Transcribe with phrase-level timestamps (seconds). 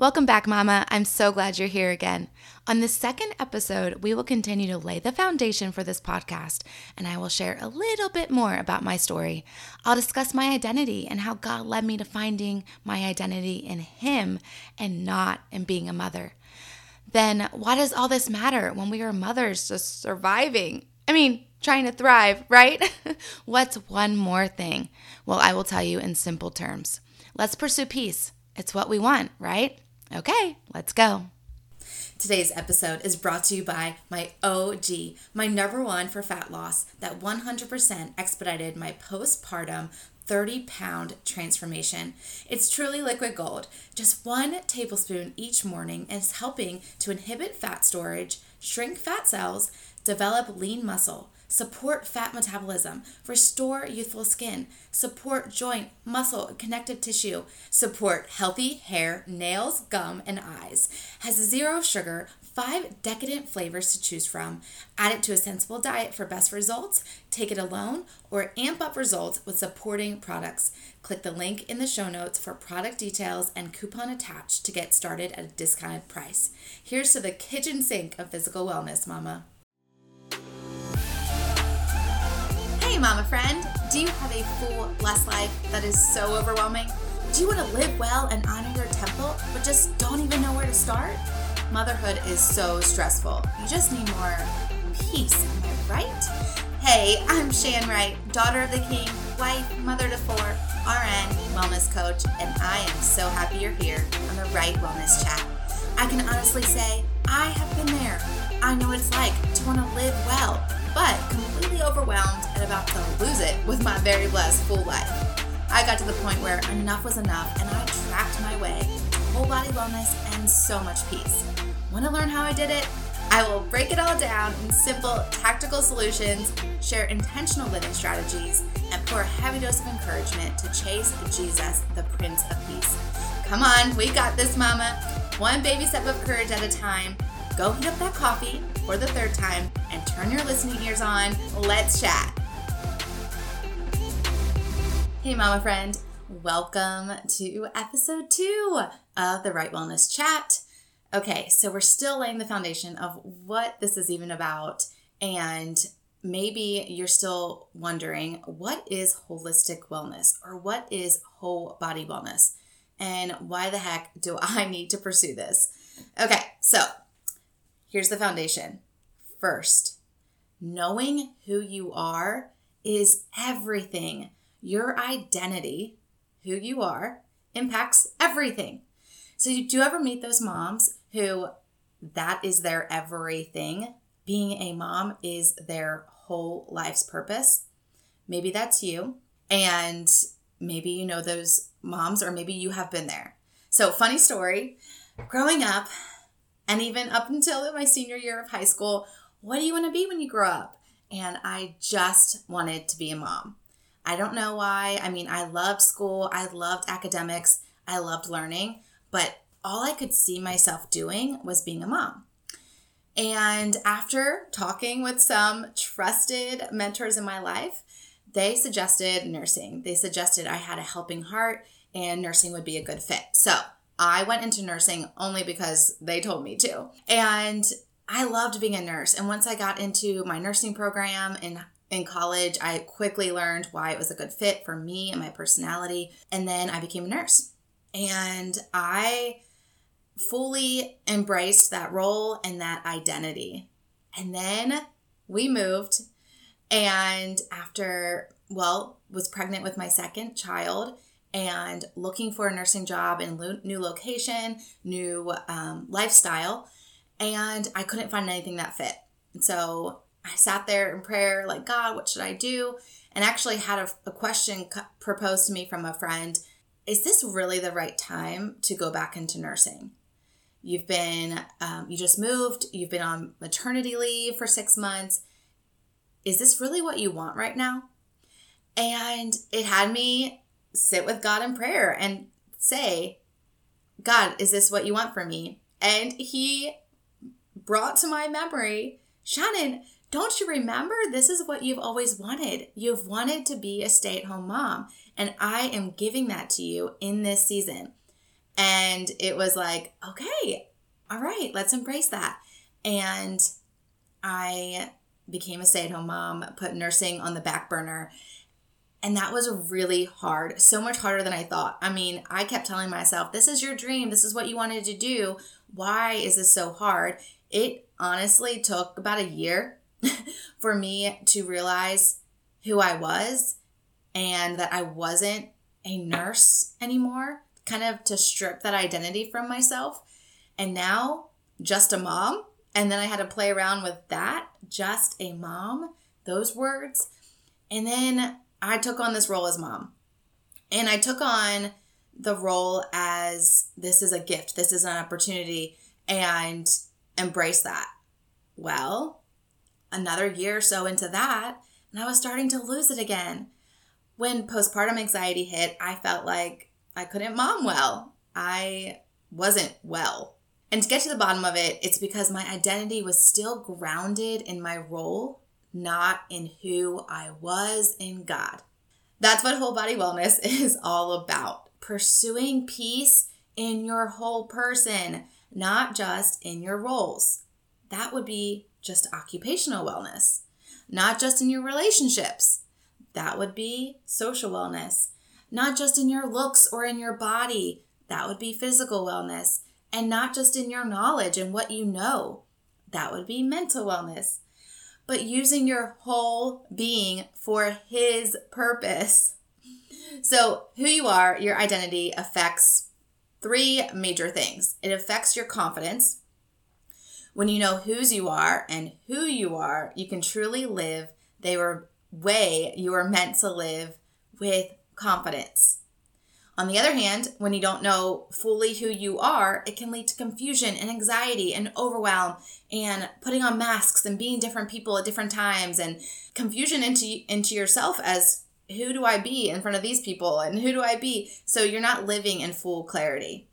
[0.00, 0.86] Welcome back, Mama.
[0.88, 2.28] I'm so glad you're here again.
[2.66, 6.62] On the second episode, we will continue to lay the foundation for this podcast,
[6.96, 9.44] and I will share a little bit more about my story.
[9.84, 14.38] I'll discuss my identity and how God led me to finding my identity in Him
[14.78, 16.32] and not in being a mother.
[17.12, 20.86] Then, why does all this matter when we are mothers just surviving?
[21.06, 22.90] I mean, trying to thrive, right?
[23.44, 24.88] What's one more thing?
[25.26, 27.02] Well, I will tell you in simple terms.
[27.36, 28.32] Let's pursue peace.
[28.56, 29.78] It's what we want, right?
[30.14, 31.26] Okay, let's go.
[32.18, 34.84] Today's episode is brought to you by my OG,
[35.32, 39.88] my number one for fat loss that 100% expedited my postpartum
[40.26, 42.14] 30 pound transformation.
[42.48, 43.68] It's truly liquid gold.
[43.94, 49.70] Just one tablespoon each morning is helping to inhibit fat storage, shrink fat cells,
[50.04, 57.42] develop lean muscle support fat metabolism, restore youthful skin, support joint, muscle, and connective tissue,
[57.68, 60.88] support healthy hair, nails, gum, and eyes.
[61.18, 64.62] Has zero sugar, five decadent flavors to choose from.
[64.96, 68.96] Add it to a sensible diet for best results, take it alone, or amp up
[68.96, 70.70] results with supporting products.
[71.02, 74.94] Click the link in the show notes for product details and coupon attached to get
[74.94, 76.52] started at a discounted price.
[76.82, 79.44] Here's to the kitchen sink of physical wellness, mama.
[83.00, 86.86] Mama friend, do you have a full, blessed life that is so overwhelming?
[87.32, 90.52] Do you want to live well and honor your temple, but just don't even know
[90.52, 91.16] where to start?
[91.72, 93.42] Motherhood is so stressful.
[93.62, 94.36] You just need more
[95.00, 96.24] peace, am I right?
[96.82, 102.22] Hey, I'm Shan Wright, daughter of the king, wife, mother to four, RN, wellness coach,
[102.38, 105.42] and I am so happy you're here on the Wright Wellness Chat.
[105.96, 108.20] I can honestly say I have been there.
[108.62, 110.62] I know what it's like to want to live well
[110.94, 115.08] but completely overwhelmed and about to lose it with my very blessed full life.
[115.70, 118.80] I got to the point where enough was enough and I tracked my way
[119.10, 121.44] to whole body wellness and so much peace.
[121.92, 122.88] Want to learn how I did it?
[123.32, 129.06] I will break it all down in simple, tactical solutions, share intentional living strategies, and
[129.06, 132.96] pour a heavy dose of encouragement to chase Jesus, the Prince of Peace.
[133.46, 135.00] Come on, we got this, Mama.
[135.38, 137.16] One baby step of courage at a time.
[137.60, 141.36] Go heat up that coffee for the third time and turn your listening ears on.
[141.58, 142.38] Let's chat.
[145.22, 145.98] Hey, Mama friend.
[146.42, 148.80] Welcome to episode two
[149.14, 150.60] of the Wright Wellness Chat.
[151.12, 154.86] Okay, so we're still laying the foundation of what this is even about.
[155.20, 155.76] And
[156.22, 162.54] maybe you're still wondering what is holistic wellness or what is whole body wellness?
[162.98, 165.76] And why the heck do I need to pursue this?
[166.18, 166.80] Okay, so
[167.90, 168.78] Here's the foundation.
[169.40, 169.98] First,
[170.60, 172.50] knowing who you are
[172.84, 174.30] is everything.
[174.62, 175.96] Your identity,
[176.44, 177.22] who you are,
[177.54, 178.82] impacts everything.
[179.36, 181.48] So, do you ever meet those moms who
[182.14, 183.94] that is their everything?
[184.24, 187.64] Being a mom is their whole life's purpose.
[188.28, 189.16] Maybe that's you.
[189.50, 190.08] And
[190.60, 193.34] maybe you know those moms, or maybe you have been there.
[193.68, 194.76] So, funny story
[195.28, 195.88] growing up,
[196.70, 199.08] and even up until my senior year of high school,
[199.40, 200.80] what do you want to be when you grow up?
[201.10, 203.56] And I just wanted to be a mom.
[204.06, 205.00] I don't know why.
[205.02, 210.14] I mean, I loved school, I loved academics, I loved learning, but all I could
[210.14, 212.22] see myself doing was being a mom.
[213.16, 217.82] And after talking with some trusted mentors in my life,
[218.32, 219.82] they suggested nursing.
[219.82, 221.66] They suggested I had a helping heart
[221.96, 223.24] and nursing would be a good fit.
[223.32, 223.58] So
[224.00, 226.88] I went into nursing only because they told me to.
[227.06, 227.62] And
[228.08, 229.14] I loved being a nurse.
[229.14, 233.90] And once I got into my nursing program in in college, I quickly learned why
[233.90, 236.12] it was a good fit for me and my personality.
[236.30, 237.50] And then I became a nurse.
[237.92, 239.40] And I
[240.30, 243.68] fully embraced that role and that identity.
[244.16, 244.80] And then
[245.26, 246.00] we moved
[246.70, 250.98] and after well, was pregnant with my second child
[251.32, 256.68] and looking for a nursing job in lo- new location, new um, lifestyle,
[257.18, 258.94] and I couldn't find anything that fit.
[259.34, 262.78] And so I sat there in prayer, like, God, what should I do?
[263.12, 264.66] And actually had a, a question
[264.98, 266.38] proposed to me from a friend
[266.86, 269.92] Is this really the right time to go back into nursing?
[270.62, 275.22] You've been, um, you just moved, you've been on maternity leave for six months.
[276.24, 277.84] Is this really what you want right now?
[278.76, 280.39] And it had me
[280.72, 282.26] sit with God in prayer and
[282.58, 283.18] say,
[284.02, 285.60] God, is this what you want for me?
[285.80, 286.76] And he
[287.56, 290.94] brought to my memory, Shannon, don't you remember?
[291.10, 292.68] This is what you've always wanted.
[292.74, 296.62] You've wanted to be a stay at home mom, and I am giving that to
[296.62, 297.92] you in this season.
[298.56, 300.68] And it was like, okay,
[301.10, 302.38] all right, let's embrace that.
[302.84, 303.40] And
[304.22, 304.90] I
[305.28, 308.10] became a stay at home mom, put nursing on the back burner.
[309.02, 311.78] And that was really hard, so much harder than I thought.
[311.80, 314.84] I mean, I kept telling myself, this is your dream, this is what you wanted
[314.84, 315.38] to do.
[315.74, 317.16] Why is this so hard?
[317.50, 319.78] It honestly took about a year
[320.58, 322.18] for me to realize
[322.64, 323.56] who I was
[324.14, 325.48] and that I wasn't
[325.84, 330.02] a nurse anymore, kind of to strip that identity from myself.
[330.58, 331.26] And now,
[331.62, 332.44] just a mom.
[332.74, 335.94] And then I had to play around with that, just a mom,
[336.24, 337.08] those words.
[337.70, 339.92] And then I took on this role as mom.
[340.70, 341.72] And I took on
[342.18, 345.76] the role as this is a gift, this is an opportunity,
[346.06, 346.66] and
[347.16, 347.88] embrace that.
[348.56, 349.22] Well,
[349.90, 351.58] another year or so into that,
[351.92, 353.48] and I was starting to lose it again.
[354.16, 358.14] When postpartum anxiety hit, I felt like I couldn't mom well.
[358.36, 360.36] I wasn't well.
[360.70, 364.42] And to get to the bottom of it, it's because my identity was still grounded
[364.42, 365.39] in my role,
[365.72, 368.62] not in who I was in God.
[369.20, 375.94] That's what whole body wellness is all about pursuing peace in your whole person, not
[375.94, 377.42] just in your roles.
[377.90, 380.42] That would be just occupational wellness,
[380.88, 382.62] not just in your relationships.
[383.12, 385.08] That would be social wellness,
[385.50, 387.84] not just in your looks or in your body.
[388.08, 389.60] That would be physical wellness,
[389.92, 392.44] and not just in your knowledge and what you know.
[392.90, 394.38] That would be mental wellness
[395.10, 399.34] but using your whole being for His purpose.
[400.22, 402.90] So, who you are, your identity affects
[403.40, 406.20] three major things it affects your confidence.
[407.34, 411.08] When you know whose you are and who you are, you can truly live
[411.40, 413.96] the way you are meant to live
[414.38, 415.79] with confidence.
[416.60, 420.08] On the other hand, when you don't know fully who you are, it can lead
[420.08, 422.36] to confusion and anxiety and overwhelm
[422.70, 426.02] and putting on masks and being different people at different times and
[426.34, 430.58] confusion into into yourself as who do I be in front of these people and
[430.58, 431.30] who do I be?
[431.46, 433.48] So you're not living in full clarity.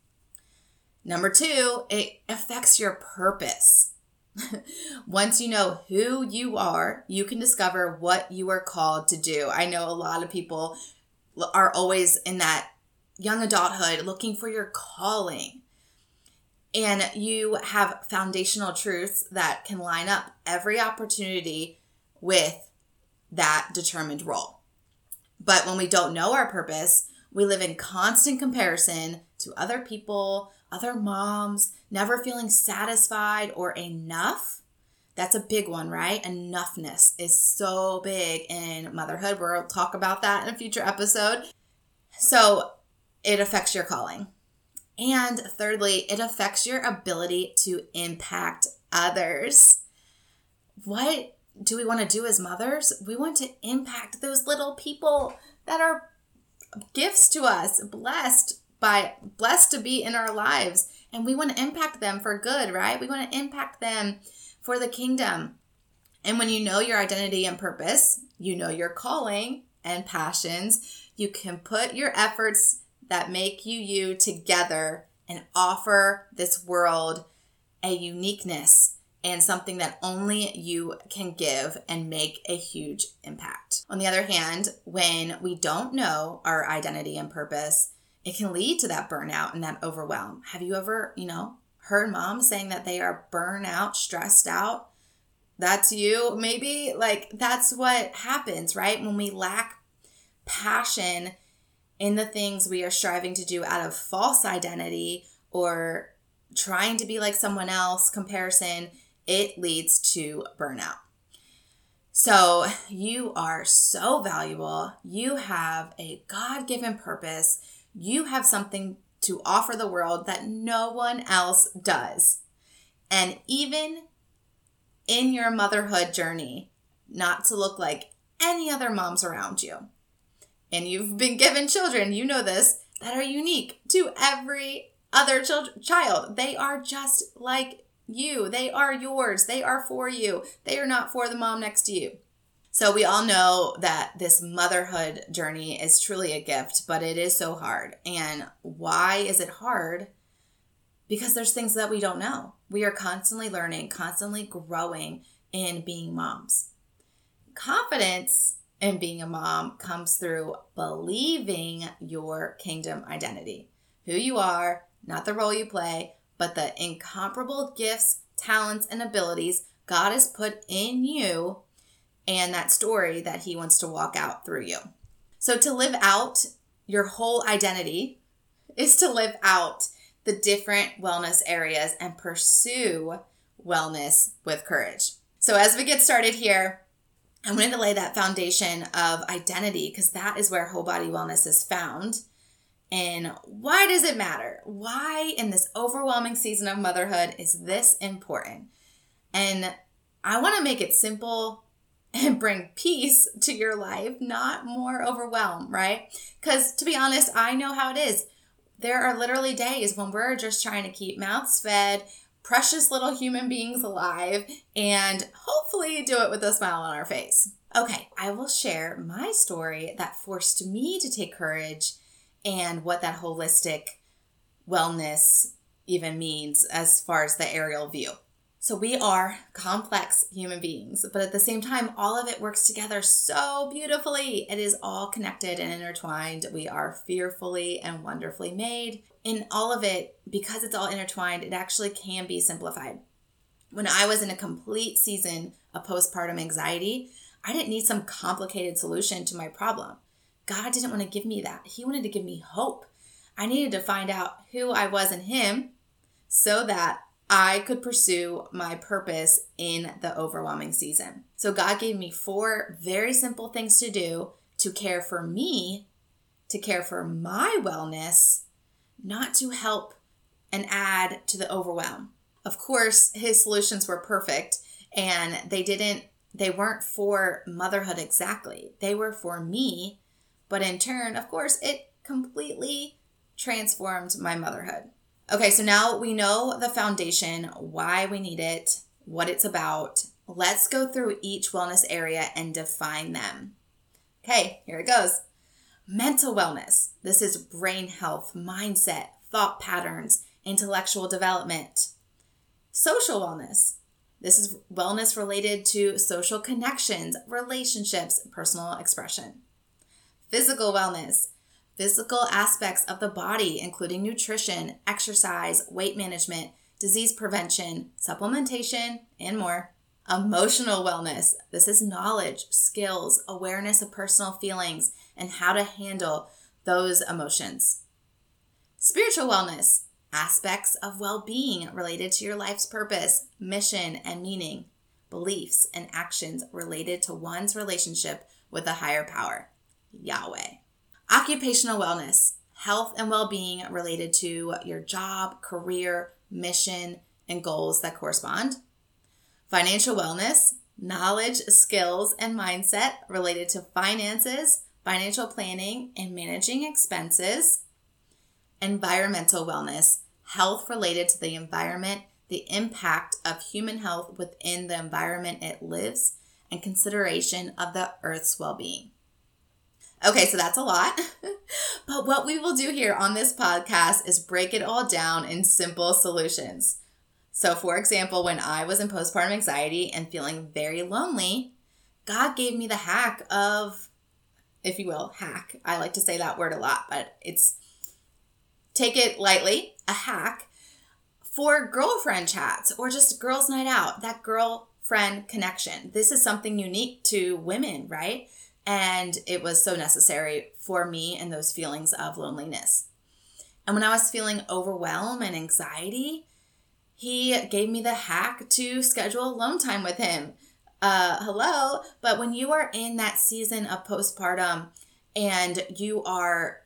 [1.06, 3.94] Number 2, it affects your purpose.
[5.08, 9.50] Once you know who you are, you can discover what you are called to do.
[9.50, 10.76] I know a lot of people
[11.54, 12.72] are always in that
[13.18, 15.62] young adulthood, looking for your calling.
[16.76, 21.80] And you have foundational truths that can line up every opportunity
[22.22, 22.70] with
[23.32, 24.60] that determined role.
[25.40, 30.52] But when we don't know our purpose, we live in constant comparison to other people,
[30.72, 34.62] other moms, never feeling satisfied or enough.
[35.16, 36.22] That's a big one, right?
[36.24, 39.40] Enoughness is so big in motherhood.
[39.40, 41.44] We'll talk about that in a future episode.
[42.20, 42.72] So,
[43.28, 44.28] it affects your calling.
[44.98, 49.82] And thirdly, it affects your ability to impact others.
[50.86, 52.94] What do we want to do as mothers?
[53.06, 56.10] We want to impact those little people that are
[56.94, 61.62] gifts to us, blessed by blessed to be in our lives, and we want to
[61.62, 63.00] impact them for good, right?
[63.00, 64.20] We want to impact them
[64.62, 65.56] for the kingdom.
[66.24, 71.28] And when you know your identity and purpose, you know your calling and passions, you
[71.28, 77.26] can put your efforts that make you you together and offer this world
[77.84, 83.84] a uniqueness and something that only you can give and make a huge impact.
[83.90, 87.92] On the other hand, when we don't know our identity and purpose,
[88.24, 90.44] it can lead to that burnout and that overwhelm.
[90.52, 94.90] Have you ever, you know, heard moms saying that they are burnout, stressed out?
[95.60, 96.94] That's you, maybe?
[96.96, 99.02] Like, that's what happens, right?
[99.02, 99.82] When we lack
[100.46, 101.32] passion
[102.00, 106.14] in the things we are striving to do out of false identity or
[106.56, 108.90] trying to be like someone else, comparison,
[109.26, 110.98] it leads to burnout.
[112.12, 114.94] So, you are so valuable.
[115.04, 117.60] You have a God given purpose.
[117.94, 122.40] You have something to offer the world that no one else does.
[123.12, 124.04] And even
[125.08, 126.72] in your motherhood journey,
[127.08, 128.12] not to look like
[128.42, 129.88] any other moms around you
[130.72, 135.70] and you've been given children, you know this, that are unique to every other child.
[135.82, 136.36] child.
[136.36, 138.50] They are just like you.
[138.50, 139.46] They are yours.
[139.46, 140.44] They are for you.
[140.64, 142.18] They are not for the mom next to you.
[142.72, 147.36] So we all know that this motherhood journey is truly a gift, but it is
[147.36, 147.96] so hard.
[148.06, 150.08] And why is it hard?
[151.08, 152.54] Because there's things that we don't know.
[152.70, 156.70] We are constantly learning, constantly growing in being moms.
[157.56, 163.70] Confidence and being a mom comes through believing your kingdom identity
[164.06, 169.66] who you are, not the role you play, but the incomparable gifts, talents, and abilities
[169.86, 171.58] God has put in you
[172.28, 174.78] and that story that He wants to walk out through you.
[175.40, 176.46] So, to live out
[176.86, 178.20] your whole identity
[178.78, 179.88] is to live out
[180.24, 183.20] the different wellness areas and pursue
[183.66, 185.14] wellness with courage.
[185.40, 186.82] So, as we get started here,
[187.48, 191.48] I wanted to lay that foundation of identity because that is where whole body wellness
[191.48, 192.20] is found.
[192.92, 194.60] And why does it matter?
[194.66, 198.66] Why, in this overwhelming season of motherhood, is this important?
[199.34, 199.74] And
[200.26, 201.64] I want to make it simple
[202.14, 206.10] and bring peace to your life, not more overwhelm, right?
[206.42, 208.26] Because to be honest, I know how it is.
[208.80, 212.04] There are literally days when we're just trying to keep mouths fed,
[212.48, 217.52] precious little human beings alive, and hopefully do it with a smile on our face.
[217.76, 221.92] Okay, I will share my story that forced me to take courage
[222.46, 223.82] and what that holistic
[224.68, 225.56] wellness
[225.88, 228.12] even means as far as the aerial view.
[228.68, 232.68] So we are complex human beings, but at the same time, all of it works
[232.68, 234.46] together so beautifully.
[234.50, 236.48] It is all connected and intertwined.
[236.52, 239.04] We are fearfully and wonderfully made.
[239.24, 243.00] In all of it, because it's all intertwined, it actually can be simplified.
[243.70, 247.12] When I was in a complete season of postpartum anxiety,
[247.46, 249.96] I didn't need some complicated solution to my problem.
[250.46, 251.62] God didn't want to give me that.
[251.64, 252.86] He wanted to give me hope.
[253.38, 255.70] I needed to find out who I was in Him
[256.28, 261.26] so that I could pursue my purpose in the overwhelming season.
[261.36, 265.88] So, God gave me four very simple things to do to care for me,
[266.50, 268.44] to care for my wellness,
[269.04, 269.94] not to help
[270.52, 272.10] and add to the overwhelm.
[272.46, 274.60] Of course, His solutions were perfect
[274.96, 278.72] and they didn't, they weren't for motherhood exactly.
[278.80, 280.00] They were for me,
[280.50, 282.98] but in turn, of course, it completely
[283.36, 284.86] transformed my motherhood.
[285.30, 290.06] Okay, so now we know the foundation, why we need it, what it's about.
[290.26, 293.56] Let's go through each wellness area and define them.
[294.24, 295.22] Okay, here it goes.
[295.86, 296.92] Mental wellness.
[297.04, 301.90] This is brain health, mindset, thought patterns, intellectual development.
[302.72, 303.76] Social wellness.
[304.22, 309.42] This is wellness related to social connections, relationships, personal expression.
[310.30, 311.28] Physical wellness
[311.78, 319.74] physical aspects of the body, including nutrition, exercise, weight management, disease prevention, supplementation, and more.
[320.10, 321.34] Emotional wellness.
[321.52, 326.30] This is knowledge, skills, awareness of personal feelings, and how to handle
[326.64, 327.84] those emotions.
[328.78, 329.84] Spiritual wellness.
[330.14, 334.66] Aspects of well being related to your life's purpose, mission, and meaning.
[335.10, 339.50] Beliefs and actions related to one's relationship with a higher power,
[339.92, 340.56] Yahweh.
[341.10, 347.00] Occupational wellness, health and well being related to your job, career, mission,
[347.30, 348.58] and goals that correspond.
[349.50, 357.64] Financial wellness, knowledge, skills, and mindset related to finances, financial planning, and managing expenses.
[358.62, 365.42] Environmental wellness, health related to the environment, the impact of human health within the environment
[365.42, 366.18] it lives,
[366.52, 368.92] and consideration of the earth's well being.
[370.06, 371.00] Okay, so that's a lot.
[371.88, 375.44] but what we will do here on this podcast is break it all down in
[375.44, 376.80] simple solutions.
[377.32, 381.54] So, for example, when I was in postpartum anxiety and feeling very lonely,
[382.06, 383.90] God gave me the hack of,
[384.64, 385.56] if you will, hack.
[385.66, 387.58] I like to say that word a lot, but it's
[388.74, 390.48] take it lightly, a hack
[391.38, 395.92] for girlfriend chats or just girls' night out, that girlfriend connection.
[395.94, 398.30] This is something unique to women, right?
[398.68, 402.90] And it was so necessary for me and those feelings of loneliness.
[403.66, 406.28] And when I was feeling overwhelm and anxiety,
[406.94, 410.34] he gave me the hack to schedule alone time with him.
[410.82, 411.80] Uh, hello.
[412.02, 414.68] But when you are in that season of postpartum
[415.16, 416.62] and you are,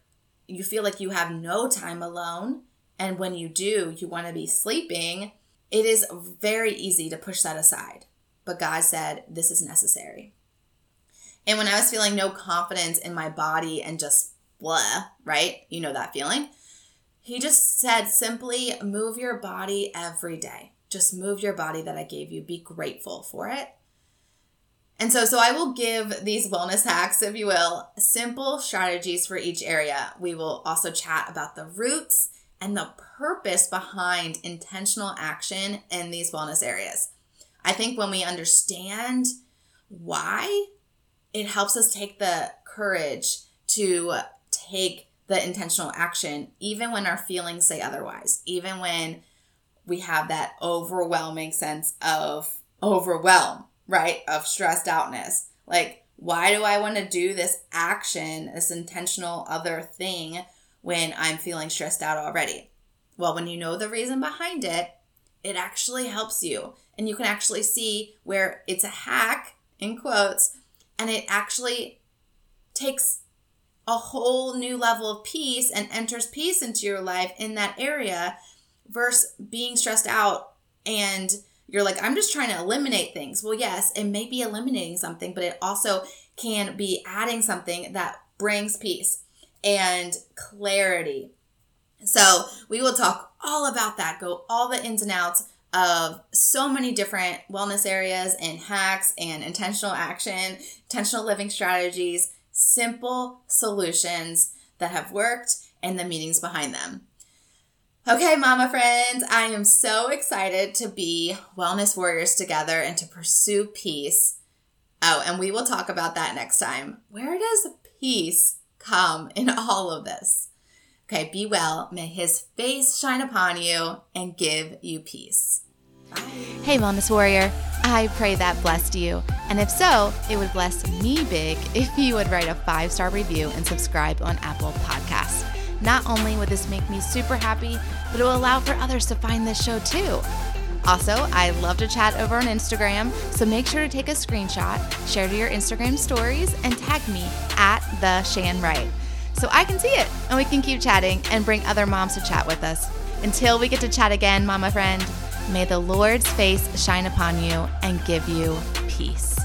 [0.48, 2.63] you feel like you have no time alone,
[2.98, 5.31] and when you do, you want to be sleeping,
[5.70, 8.05] it is very easy to push that aside.
[8.43, 10.34] But God said, this is necessary.
[11.48, 15.62] And when I was feeling no confidence in my body and just blah, right?
[15.69, 16.50] You know that feeling.
[17.19, 20.74] He just said simply move your body every day.
[20.89, 22.41] Just move your body that I gave you.
[22.41, 23.69] Be grateful for it.
[25.00, 29.38] And so, so I will give these wellness hacks, if you will, simple strategies for
[29.38, 30.13] each area.
[30.19, 32.29] We will also chat about the roots
[32.60, 37.10] and the purpose behind intentional action in these wellness areas.
[37.65, 39.25] I think when we understand
[39.88, 40.65] why
[41.33, 44.13] it helps us take the courage to
[44.51, 49.21] take the intentional action, even when our feelings say otherwise, even when
[49.85, 54.21] we have that overwhelming sense of overwhelm, right?
[54.27, 55.47] Of stressed outness.
[55.65, 60.39] Like, why do I want to do this action, this intentional other thing
[60.81, 62.69] when I'm feeling stressed out already?
[63.17, 64.89] Well, when you know the reason behind it,
[65.43, 66.73] it actually helps you.
[66.97, 70.57] And you can actually see where it's a hack, in quotes,
[70.98, 72.00] and it actually
[72.74, 73.21] takes
[73.88, 78.38] a whole new level of peace and enters peace into your life in that area
[78.88, 80.53] versus being stressed out
[80.86, 81.36] and
[81.67, 83.43] you're like, I'm just trying to eliminate things.
[83.43, 86.03] Well, yes, it may be eliminating something, but it also
[86.36, 89.24] can be adding something that brings peace
[89.63, 91.31] and clarity.
[92.03, 96.67] So, we will talk all about that, go all the ins and outs of so
[96.67, 100.57] many different wellness areas and hacks and intentional action,
[100.89, 107.01] intentional living strategies, simple solutions that have worked and the meanings behind them.
[108.07, 113.65] Okay, mama friends, I am so excited to be wellness warriors together and to pursue
[113.65, 114.39] peace.
[115.01, 117.01] Oh, and we will talk about that next time.
[117.09, 117.67] Where does
[117.99, 120.49] peace come in all of this?
[121.11, 121.89] Okay, be well.
[121.91, 125.63] May his face shine upon you and give you peace.
[126.09, 126.21] Bye.
[126.63, 127.51] Hey, Wellness Warrior.
[127.83, 129.21] I pray that blessed you.
[129.49, 133.09] And if so, it would bless me big if you would write a five star
[133.09, 135.43] review and subscribe on Apple Podcasts.
[135.81, 137.77] Not only would this make me super happy,
[138.11, 140.21] but it will allow for others to find this show too.
[140.85, 144.79] Also, I love to chat over on Instagram, so make sure to take a screenshot,
[145.11, 147.27] share to your Instagram stories, and tag me
[147.57, 148.87] at the Shan Wright
[149.33, 152.23] so I can see it and we can keep chatting and bring other moms to
[152.23, 152.88] chat with us.
[153.23, 155.03] Until we get to chat again, mama friend,
[155.51, 158.57] may the Lord's face shine upon you and give you
[158.88, 159.40] peace.